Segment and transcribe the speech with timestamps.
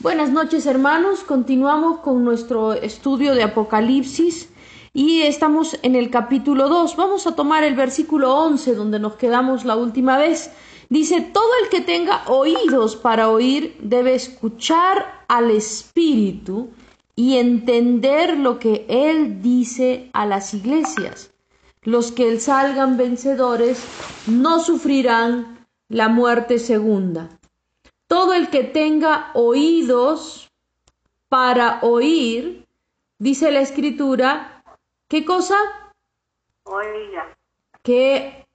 [0.00, 4.48] Buenas noches hermanos, continuamos con nuestro estudio de Apocalipsis
[4.92, 6.96] y estamos en el capítulo 2.
[6.96, 10.50] Vamos a tomar el versículo 11 donde nos quedamos la última vez.
[10.88, 16.70] Dice, todo el que tenga oídos para oír debe escuchar al Espíritu
[17.14, 21.30] y entender lo que Él dice a las iglesias.
[21.82, 23.82] Los que salgan vencedores
[24.26, 27.28] no sufrirán la muerte segunda.
[28.10, 30.50] Todo el que tenga oídos
[31.28, 32.66] para oír,
[33.20, 34.64] dice la escritura,
[35.06, 35.54] ¿qué cosa?
[36.64, 37.36] Oiga.
[37.84, 38.48] Que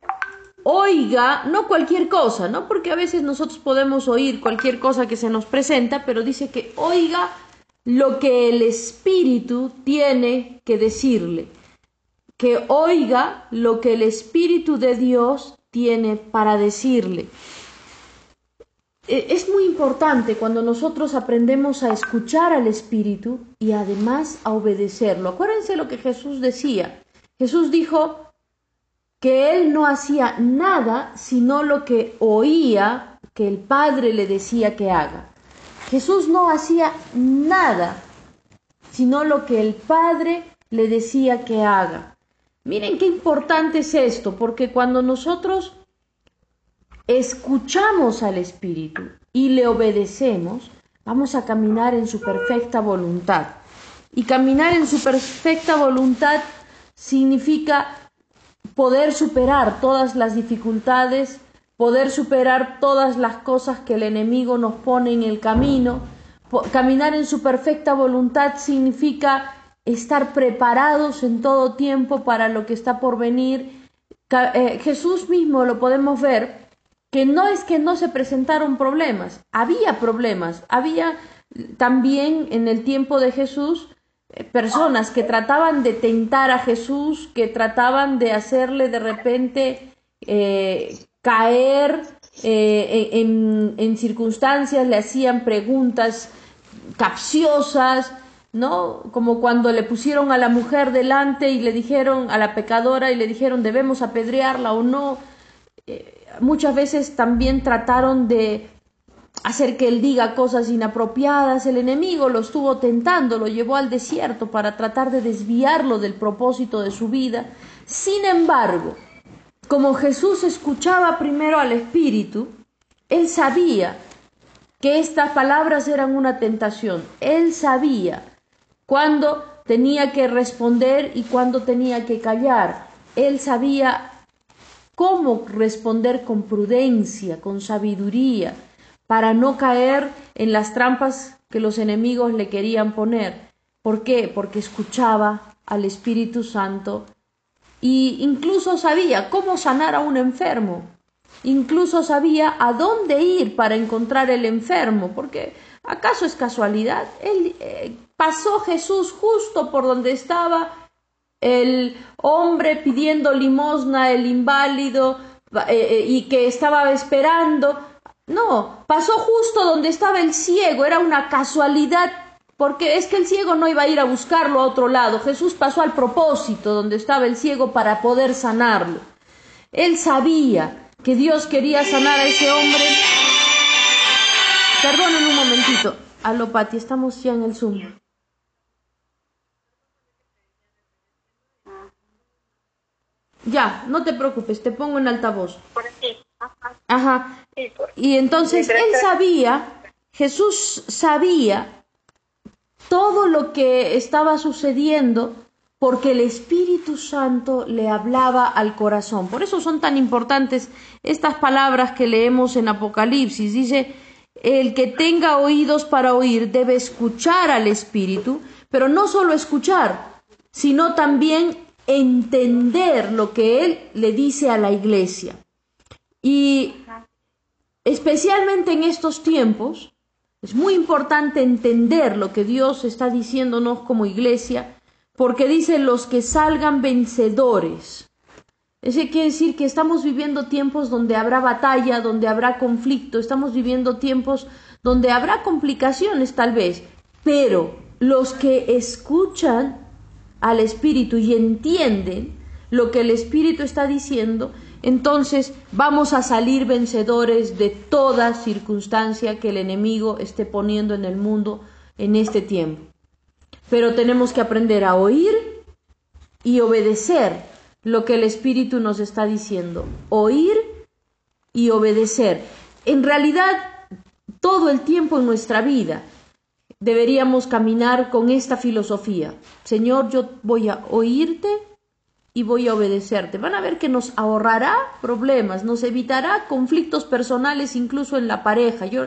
[0.64, 2.68] oiga, no cualquier cosa, ¿no?
[2.68, 6.74] Porque a veces nosotros podemos oír cualquier cosa que se nos presenta, pero dice que
[6.76, 7.32] oiga
[7.86, 11.48] lo que el Espíritu tiene que decirle,
[12.36, 17.28] que oiga lo que el Espíritu de Dios tiene para decirle.
[19.08, 25.30] Eh, es muy importante cuando nosotros aprendemos a escuchar al Espíritu y además a obedecerlo.
[25.30, 27.04] Acuérdense lo que Jesús decía.
[27.38, 28.32] Jesús dijo
[29.20, 34.90] que él no hacía nada sino lo que oía que el Padre le decía que
[34.90, 35.30] haga.
[35.90, 38.02] Jesús no hacía nada
[38.92, 42.18] sino lo que el Padre le decía que haga.
[42.64, 45.74] Miren qué importante es esto, porque cuando nosotros
[47.08, 50.72] escuchamos al Espíritu y le obedecemos,
[51.04, 53.48] vamos a caminar en su perfecta voluntad.
[54.14, 56.42] Y caminar en su perfecta voluntad
[56.96, 57.88] significa
[58.74, 61.40] poder superar todas las dificultades,
[61.78, 66.00] poder superar todas las cosas que el enemigo nos pone en el camino.
[66.72, 69.54] Caminar en su perfecta voluntad significa
[69.84, 73.90] estar preparados en todo tiempo para lo que está por venir.
[74.32, 76.65] Eh, Jesús mismo lo podemos ver
[77.12, 81.18] que no es que no se presentaron problemas, había problemas, había
[81.78, 83.90] también en el tiempo de Jesús
[84.34, 90.98] eh, personas que trataban de tentar a Jesús, que trataban de hacerle de repente eh,
[91.22, 92.02] caer
[92.44, 96.30] eh, en, en, circunstancias, le hacían preguntas
[96.98, 98.12] capciosas,
[98.52, 99.04] ¿no?
[99.12, 103.16] Como cuando le pusieron a la mujer delante y le dijeron a la pecadora y
[103.16, 105.18] le dijeron debemos apedrearla o no
[106.42, 108.70] muchas veces también trataron de
[109.44, 114.48] hacer que él diga cosas inapropiadas, el enemigo lo estuvo tentando, lo llevó al desierto
[114.48, 117.46] para tratar de desviarlo del propósito de su vida.
[117.86, 118.96] Sin embargo,
[119.68, 122.48] como Jesús escuchaba primero al Espíritu,
[123.10, 123.98] él sabía
[124.80, 128.24] que estas palabras eran una tentación, él sabía
[128.86, 134.12] cuándo tenía que responder y cuándo tenía que callar, él sabía
[134.96, 138.56] cómo responder con prudencia, con sabiduría,
[139.08, 143.50] para no caer en las trampas que los enemigos le querían poner.
[143.82, 144.32] ¿Por qué?
[144.34, 147.06] Porque escuchaba al Espíritu Santo
[147.82, 150.84] y incluso sabía cómo sanar a un enfermo,
[151.44, 155.54] incluso sabía a dónde ir para encontrar el enfermo, porque
[155.84, 157.06] ¿acaso es casualidad?
[157.22, 160.85] Él eh, pasó Jesús justo por donde estaba
[161.42, 165.20] el hombre pidiendo limosna, el inválido,
[165.68, 167.80] eh, eh, y que estaba esperando.
[168.28, 172.12] No, pasó justo donde estaba el ciego, era una casualidad,
[172.58, 175.20] porque es que el ciego no iba a ir a buscarlo a otro lado.
[175.20, 179.00] Jesús pasó al propósito donde estaba el ciego para poder sanarlo.
[179.72, 182.84] Él sabía que Dios quería sanar a ese hombre.
[184.82, 185.96] Perdonen un momentito.
[186.24, 187.82] Aló, Pati, estamos ya en el Zoom.
[193.46, 195.58] Ya, no te preocupes, te pongo en altavoz.
[195.74, 196.18] Por aquí.
[196.88, 197.46] Ajá.
[197.96, 201.84] Y entonces él sabía, Jesús sabía
[202.90, 205.36] todo lo que estaba sucediendo
[205.80, 209.28] porque el Espíritu Santo le hablaba al corazón.
[209.28, 210.70] Por eso son tan importantes
[211.04, 213.54] estas palabras que leemos en Apocalipsis.
[213.54, 213.94] Dice,
[214.42, 220.96] el que tenga oídos para oír debe escuchar al Espíritu, pero no solo escuchar, sino
[220.96, 225.36] también entender lo que Él le dice a la iglesia.
[226.22, 226.74] Y
[227.84, 229.94] especialmente en estos tiempos,
[230.42, 234.76] es muy importante entender lo que Dios está diciéndonos como iglesia,
[235.16, 238.10] porque dice los que salgan vencedores.
[238.82, 243.98] Eso quiere decir que estamos viviendo tiempos donde habrá batalla, donde habrá conflicto, estamos viviendo
[243.98, 244.48] tiempos
[244.84, 246.84] donde habrá complicaciones tal vez,
[247.24, 249.85] pero los que escuchan
[250.46, 252.38] al Espíritu y entienden
[252.70, 254.52] lo que el Espíritu está diciendo,
[254.84, 261.16] entonces vamos a salir vencedores de toda circunstancia que el enemigo esté poniendo en el
[261.16, 261.62] mundo
[261.98, 262.84] en este tiempo.
[263.72, 265.34] Pero tenemos que aprender a oír
[266.44, 267.42] y obedecer
[267.82, 269.86] lo que el Espíritu nos está diciendo.
[270.10, 270.56] Oír
[271.54, 272.44] y obedecer.
[272.86, 273.50] En realidad,
[274.42, 276.04] todo el tiempo en nuestra vida
[276.86, 279.34] deberíamos caminar con esta filosofía.
[279.64, 281.50] Señor, yo voy a oírte
[282.32, 283.40] y voy a obedecerte.
[283.40, 288.86] Van a ver que nos ahorrará problemas, nos evitará conflictos personales incluso en la pareja.
[288.86, 289.06] Yo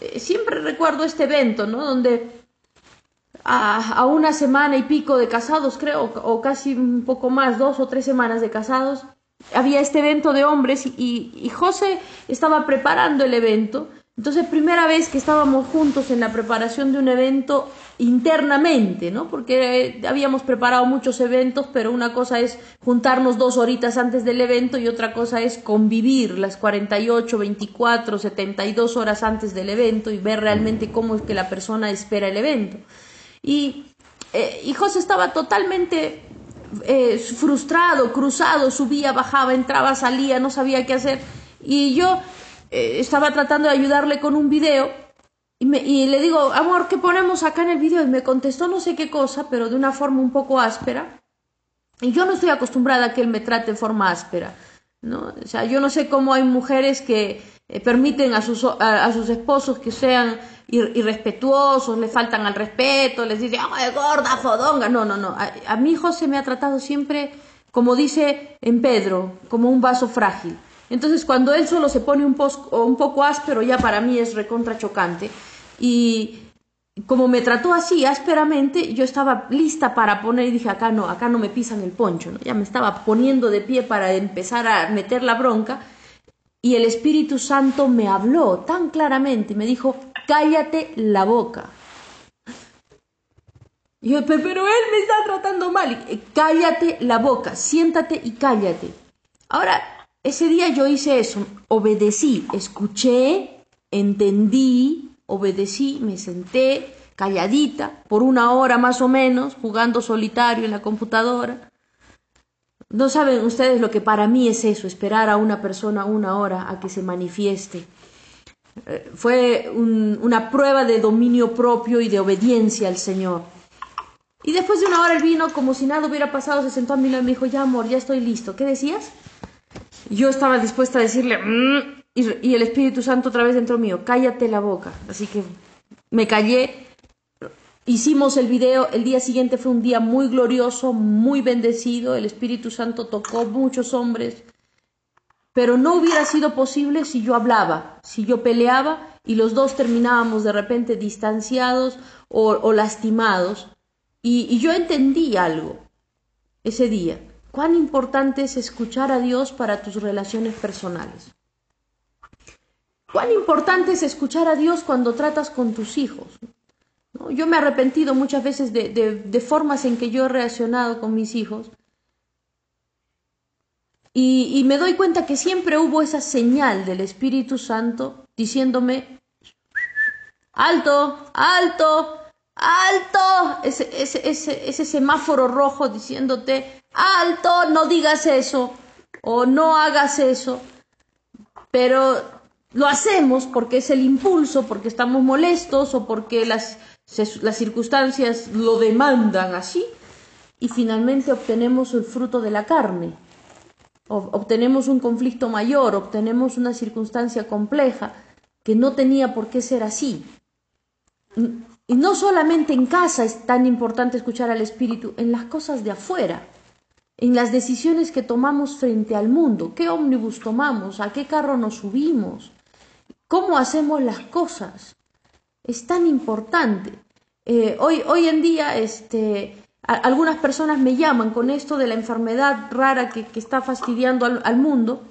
[0.00, 1.84] eh, siempre recuerdo este evento, ¿no?
[1.84, 2.40] Donde
[3.44, 7.86] a, una semana y pico de casados, creo, o casi un poco más, dos o
[7.86, 9.04] tres semanas de casados,
[9.54, 13.88] había este evento de hombres y, y José estaba preparando el evento
[14.20, 19.30] entonces, primera vez que estábamos juntos en la preparación de un evento internamente, ¿no?
[19.30, 24.42] Porque eh, habíamos preparado muchos eventos, pero una cosa es juntarnos dos horitas antes del
[24.42, 30.18] evento y otra cosa es convivir las 48, 24, 72 horas antes del evento y
[30.18, 32.76] ver realmente cómo es que la persona espera el evento.
[33.40, 33.86] Y,
[34.34, 36.20] eh, y José estaba totalmente
[36.84, 41.20] eh, frustrado, cruzado, subía, bajaba, entraba, salía, no sabía qué hacer.
[41.62, 42.20] Y yo
[42.70, 44.90] eh, estaba tratando de ayudarle con un video
[45.62, 48.02] y, le digo, amor, ¿qué ponemos acá en el video?
[48.02, 51.20] Y me contestó no sé qué cosa, pero de una forma un poco áspera.
[52.00, 54.54] Y yo no estoy acostumbrada a que él me trate de forma áspera.
[55.02, 55.34] ¿no?
[55.42, 59.28] O sea, yo no sé cómo hay mujeres que eh, permiten a sus, a, sus
[59.28, 64.88] esposos que sean irrespetuosos, le faltan al respeto, les dice, ¡ay, gorda, fodonga!
[64.88, 65.28] No, no, no.
[65.36, 67.34] A, a mi hijo se me ha tratado siempre,
[67.70, 70.56] como dice en Pedro, como un vaso frágil.
[70.90, 75.30] Entonces, cuando él solo se pone un, poco áspero, ya para mí es recontra chocante.
[75.78, 76.40] Y
[77.06, 81.28] como me trató así, ásperamente, yo estaba lista para poner y dije, acá no, acá
[81.28, 85.22] no me pisan el poncho, Ya me estaba poniendo de pie para empezar a meter
[85.22, 85.80] la bronca.
[86.60, 89.96] Y el Espíritu Santo me habló tan claramente y me dijo,
[90.26, 91.70] cállate la boca.
[94.02, 96.04] Y yo, pero él me está tratando mal.
[96.34, 98.92] Cállate la boca, siéntate y cállate.
[99.48, 108.52] Ahora, ese día yo hice eso, obedecí, escuché, entendí, obedecí, me senté calladita por una
[108.52, 111.70] hora más o menos, jugando solitario en la computadora.
[112.88, 116.70] No saben ustedes lo que para mí es eso, esperar a una persona una hora
[116.70, 117.86] a que se manifieste.
[118.86, 123.42] Eh, fue una prueba de dominio propio y de obediencia al Señor.
[124.42, 126.96] Y después de una hora él vino como si nada hubiera pasado, se sentó a
[126.96, 128.56] mi lado y me dijo, ya amor, ya estoy listo.
[128.56, 129.12] ¿Qué decías?
[130.10, 134.48] Yo estaba dispuesta a decirle, mm", y, el Espíritu Santo otra vez dentro mío, cállate
[134.48, 134.92] la boca.
[135.08, 135.44] Así que
[136.10, 136.86] me callé,
[137.86, 142.70] hicimos el video, el día siguiente fue un día muy glorioso, muy bendecido, el Espíritu
[142.70, 144.42] Santo tocó muchos hombres,
[145.52, 150.42] pero no hubiera sido posible si yo hablaba, si yo peleaba y los dos terminábamos
[150.44, 151.98] de repente distanciados
[152.28, 153.68] o, lastimados.
[154.22, 155.78] y yo entendí algo
[156.62, 157.18] ese día
[157.50, 161.32] Cuán importante es escuchar a Dios para tus relaciones personales.
[163.12, 166.38] Cuán importante es escuchar a Dios cuando tratas con tus hijos.
[167.30, 171.34] Yo me he arrepentido muchas veces de, formas en que yo he reaccionado con mis
[171.34, 171.70] hijos.
[174.12, 179.20] Y, me doy cuenta que siempre hubo esa señal del Espíritu Santo diciéndome,
[180.52, 182.18] alto, alto,
[182.54, 188.72] alto, ese semáforo rojo diciéndote, alto, no digas eso
[189.22, 190.60] o no hagas eso,
[191.70, 192.16] pero
[192.72, 196.78] lo hacemos porque es el impulso, porque estamos molestos o porque las,
[197.42, 199.84] las circunstancias lo demandan así
[200.58, 203.14] y finalmente obtenemos el fruto de la carne,
[204.08, 208.12] obtenemos un conflicto mayor, obtenemos una circunstancia compleja
[208.62, 210.24] que no tenía por qué ser así.
[211.86, 215.92] Y no solamente en casa es tan importante escuchar al Espíritu, en las cosas de
[215.92, 216.42] afuera
[217.20, 219.74] en las decisiones que tomamos frente al mundo.
[219.74, 221.00] ¿Qué ómnibus tomamos?
[221.00, 222.50] ¿A qué carro nos subimos?
[223.28, 224.96] ¿Cómo hacemos las cosas?
[225.62, 226.98] Es tan importante.
[227.44, 232.68] Eh, hoy, hoy en día, este, algunas personas me llaman con esto de la enfermedad
[232.70, 235.02] rara que, está fastidiando al, mundo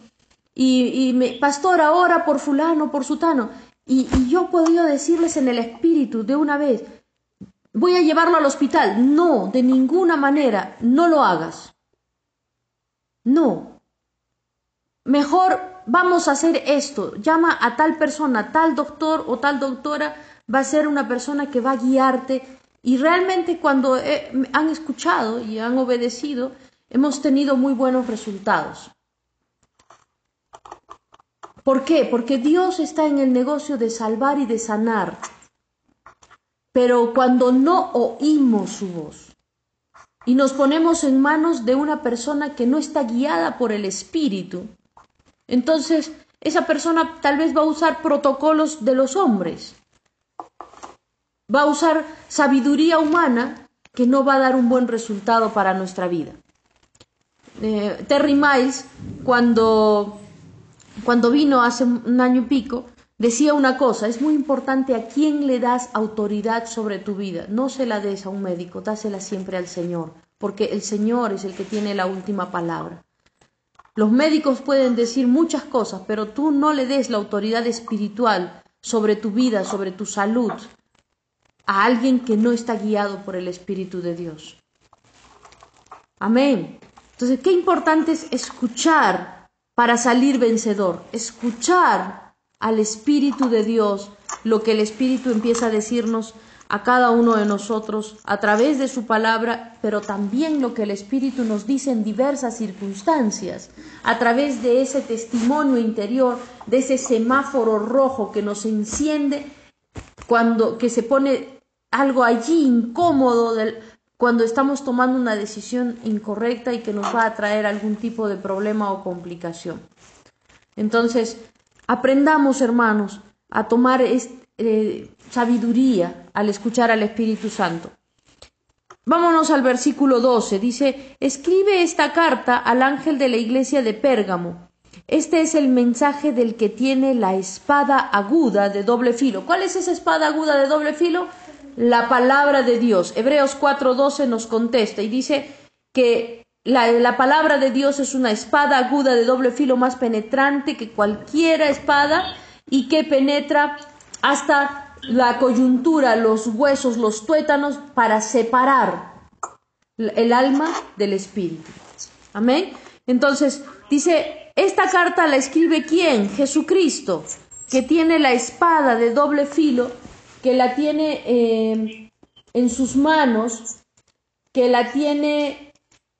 [0.55, 3.51] y, me, pastor, ahora por fulano, por sutano.
[3.85, 6.83] Y, y yo podía decirles en el espíritu de una vez,
[7.71, 9.15] voy a llevarlo al hospital.
[9.15, 11.75] No, de ninguna manera, no lo hagas.
[13.23, 13.81] No.
[15.05, 17.15] Mejor vamos a hacer esto.
[17.15, 20.15] Llama a tal persona, tal doctor o tal doctora
[20.53, 22.43] va a ser una persona que va a guiarte.
[22.81, 23.95] Y realmente cuando
[24.53, 26.51] han escuchado y han obedecido,
[26.89, 28.91] hemos tenido muy buenos resultados.
[31.63, 32.05] ¿Por qué?
[32.05, 35.17] Porque Dios está en el negocio de salvar y de sanar.
[36.71, 39.35] Pero cuando no oímos su voz
[40.29, 44.67] y nos ponemos en manos de una persona que no está guiada por el Espíritu,
[45.47, 49.75] entonces esa persona tal vez va a usar protocolos de los hombres,
[51.53, 56.07] va a usar sabiduría humana que no va a dar un buen resultado para nuestra
[56.07, 56.33] vida.
[57.63, 58.85] Eh, Terry Miles,
[59.23, 60.19] cuando,
[61.05, 62.85] cuando vino hace un año y pico,
[63.19, 67.45] decía una cosa, es muy importante a quién le das autoridad sobre tu vida.
[67.49, 71.43] No se la des a un médico, dásela siempre al Señor, porque el Señor es
[71.43, 73.03] el que tiene la última palabra.
[73.95, 79.17] Los médicos pueden decir muchas cosas, pero tú no le des la autoridad espiritual sobre
[79.17, 80.53] tu vida, sobre tu salud,
[81.65, 84.57] a alguien que no está guiado por el Espíritu de Dios.
[86.19, 86.79] Amén.
[87.11, 92.28] Entonces, qué importante es escuchar para salir vencedor, escuchar
[92.59, 94.11] al Espíritu de Dios,
[94.43, 96.33] lo que el Espíritu empieza a decirnos
[96.67, 100.91] a cada uno de nosotros a través de su palabra, pero también lo que el
[100.91, 103.71] Espíritu nos dice en diversas circunstancias,
[104.03, 106.37] a través de ese testimonio interior,
[106.67, 109.47] de ese semáforo rojo que nos enciende
[110.27, 113.55] cuando que se pone algo allí incómodo
[114.15, 118.35] cuando estamos tomando una decisión incorrecta y que nos va a traer algún tipo de
[118.35, 119.81] problema o complicación.
[120.75, 121.37] Entonces,
[121.89, 123.19] aprendamos, hermanos,
[123.49, 127.89] a tomar eh, sabiduría al escuchar al Espíritu Santo.
[129.05, 130.59] Vámonos al versículo 12.
[130.59, 134.69] Dice, escribe esta carta al ángel de la iglesia de Pérgamo.
[135.07, 139.47] Este es el mensaje del que tiene la espada aguda de doble filo.
[139.47, 141.27] ¿Cuál es esa espada aguda de doble filo?
[141.75, 143.13] La palabra de Dios.
[143.15, 145.49] Hebreos 4:12 nos contesta y dice
[145.91, 150.77] que la, la, palabra de Dios es una espada aguda de doble filo más penetrante
[150.77, 152.35] que cualquiera espada
[152.69, 153.77] y que penetra
[154.21, 159.13] hasta la coyuntura, los huesos, los tuétanos, para separar
[159.97, 161.69] el alma del espíritu.
[162.33, 162.71] Amén.
[163.07, 166.29] Entonces, dice, esta carta la escribe quién?
[166.29, 167.23] Jesucristo,
[167.69, 169.91] que tiene la espada de doble filo,
[170.43, 172.11] que la tiene eh,
[172.53, 173.77] en sus manos,
[174.53, 175.68] que la tiene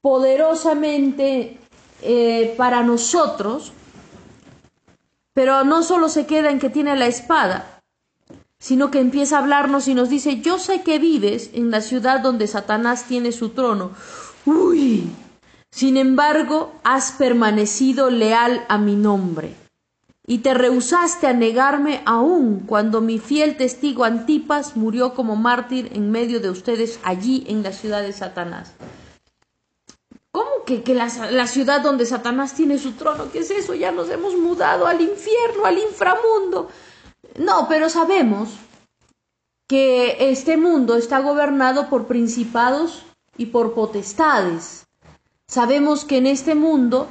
[0.01, 1.57] poderosamente
[2.01, 3.73] eh, para nosotros,
[5.33, 7.81] pero no solo se queda en que tiene la espada,
[8.59, 12.19] sino que empieza a hablarnos y nos dice, yo sé que vives en la ciudad
[12.19, 13.91] donde Satanás tiene su trono.
[14.45, 15.09] Uy,
[15.71, 19.55] sin embargo, has permanecido leal a mi nombre
[20.29, 26.11] y te rehusaste a negarme aún cuando mi fiel testigo Antipas murió como mártir en
[26.11, 28.73] medio de ustedes allí en la ciudad de Satanás.
[30.69, 33.31] ¿Cómo que, la, ciudad donde Satanás tiene su trono?
[33.31, 33.73] ¿Qué es eso?
[33.73, 36.69] Ya nos hemos mudado al infierno, al inframundo.
[37.39, 38.49] No, pero sabemos
[39.67, 43.03] que este mundo está gobernado por principados
[43.35, 44.85] y por potestades.
[45.47, 47.07] Sabemos que en este mundo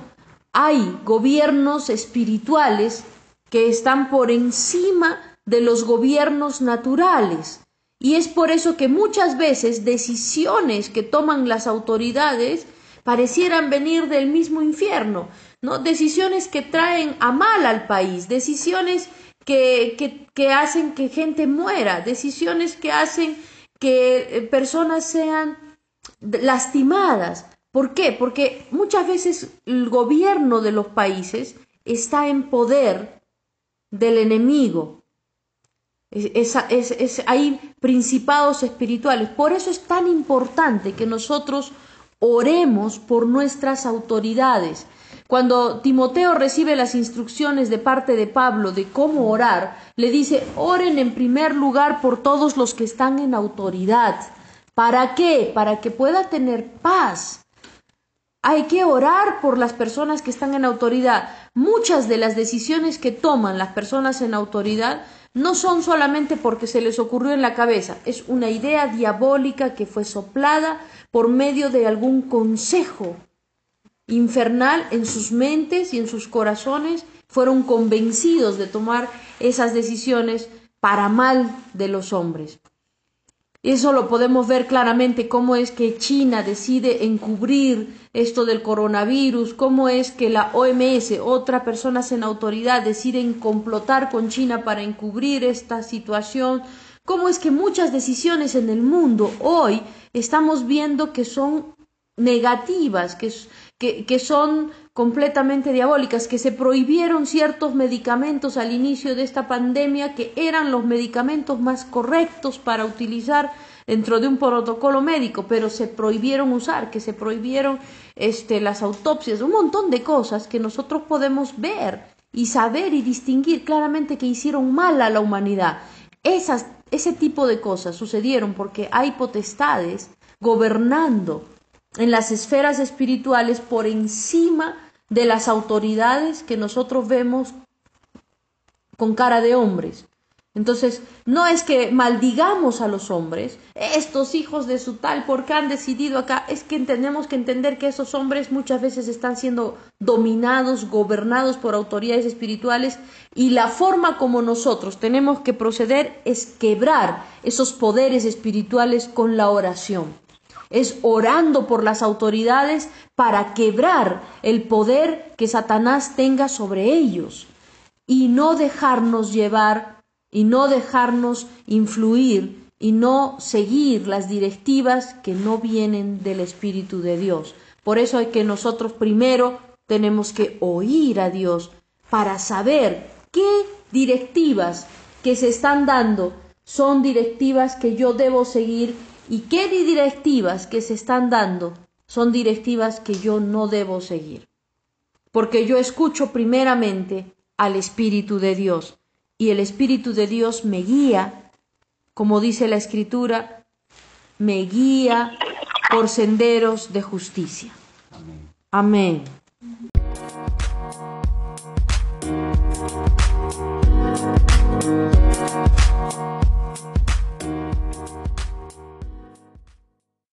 [0.53, 3.03] hay gobiernos espirituales
[3.51, 7.61] que están por encima de los gobiernos naturales.
[7.99, 12.67] Y es por eso que muchas veces decisiones que toman las autoridades
[13.05, 15.29] parecieran venir del mismo infierno,
[15.63, 15.79] ¿no?
[15.79, 19.09] Decisiones que traen a mal al país, decisiones
[19.45, 23.37] que, que, hacen que gente muera, decisiones que hacen
[23.81, 25.57] que eh, personas sean
[26.21, 27.47] lastimadas.
[27.71, 28.13] ¿Por qué?
[28.13, 33.23] Porque muchas veces el gobierno de los países está en poder
[33.91, 35.05] del enemigo.
[36.11, 39.29] Es, es, hay principados espirituales.
[39.29, 41.73] Por eso es tan importante que nosotros
[42.21, 44.87] oremos por nuestras autoridades.
[45.29, 50.99] Cuando Timoteo recibe las instrucciones de parte de Pablo de cómo orar, le dice, oren
[50.99, 54.21] en primer lugar por todos los que están en autoridad.
[54.75, 55.51] ¿Para qué?
[55.55, 57.45] Para que pueda tener paz.
[58.43, 61.29] Hay que orar por las personas que están en autoridad.
[61.59, 65.03] Muchas de las decisiones que toman las personas en autoridad
[65.35, 69.85] no son solamente porque se les ocurrió en la cabeza, es una idea diabólica que
[69.85, 73.17] fue soplada por medio de algún consejo
[74.07, 79.09] infernal en sus mentes y en sus corazones, fueron convencidos de tomar
[79.41, 80.49] esas decisiones
[80.79, 82.61] para mal de los hombres.
[83.65, 89.89] Eso lo podemos ver claramente cómo es que China decide encubrir esto del coronavirus, cómo
[89.89, 95.83] es que la OMS, otras personas en autoridad, deciden complotar con China para encubrir esta
[95.83, 96.63] situación,
[97.05, 101.75] cómo es que muchas decisiones en el mundo hoy estamos viendo que son
[102.17, 103.33] negativas, que,
[103.79, 110.33] que, son completamente diabólicas, que se prohibieron ciertos medicamentos al inicio de esta pandemia que
[110.35, 113.53] eran los medicamentos más correctos para utilizar
[113.87, 117.79] dentro de un protocolo médico, pero se prohibieron usar, que se prohibieron
[118.17, 123.65] este, las autopsias, un montón de cosas que nosotros podemos ver y saber y distinguir
[123.65, 125.79] claramente que hicieron mal a la humanidad.
[126.25, 131.45] Esas, ese tipo de cosas sucedieron porque hay potestades gobernando
[131.97, 134.77] en las esferas espirituales por encima
[135.09, 137.55] de las autoridades que nosotros vemos
[138.97, 140.07] con cara de hombres.
[140.55, 145.69] Entonces, no es que maldigamos a los hombres, estos hijos de su tal, porque han
[145.69, 150.91] decidido acá, es que tenemos que entender que esos hombres muchas veces están siendo dominados,
[150.91, 152.99] gobernados por autoridades espirituales
[153.37, 159.51] y la forma como nosotros tenemos que proceder es quebrar esos poderes espirituales con la
[159.51, 160.13] oración
[160.71, 167.47] es orando por las autoridades para quebrar el poder que Satanás tenga sobre ellos
[168.07, 175.59] y no dejarnos llevar y no dejarnos influir y no seguir las directivas que no
[175.59, 177.55] vienen del Espíritu de Dios.
[177.83, 181.71] Por eso hay que nosotros primero tenemos que oír a Dios
[182.11, 184.87] para saber qué directivas
[185.23, 186.33] que se están dando
[186.65, 188.95] son directivas que yo debo seguir
[189.29, 191.75] y qué directivas que se están dando
[192.07, 194.49] son directivas que yo no debo seguir.
[195.31, 198.99] Porque yo escucho primeramente al Espíritu de Dios
[199.37, 201.53] y el Espíritu de Dios me guía,
[202.15, 203.67] como dice la Escritura,
[204.39, 205.39] me guía
[205.91, 207.73] por senderos de justicia.
[208.11, 208.49] Amén.
[208.71, 209.25] Amén.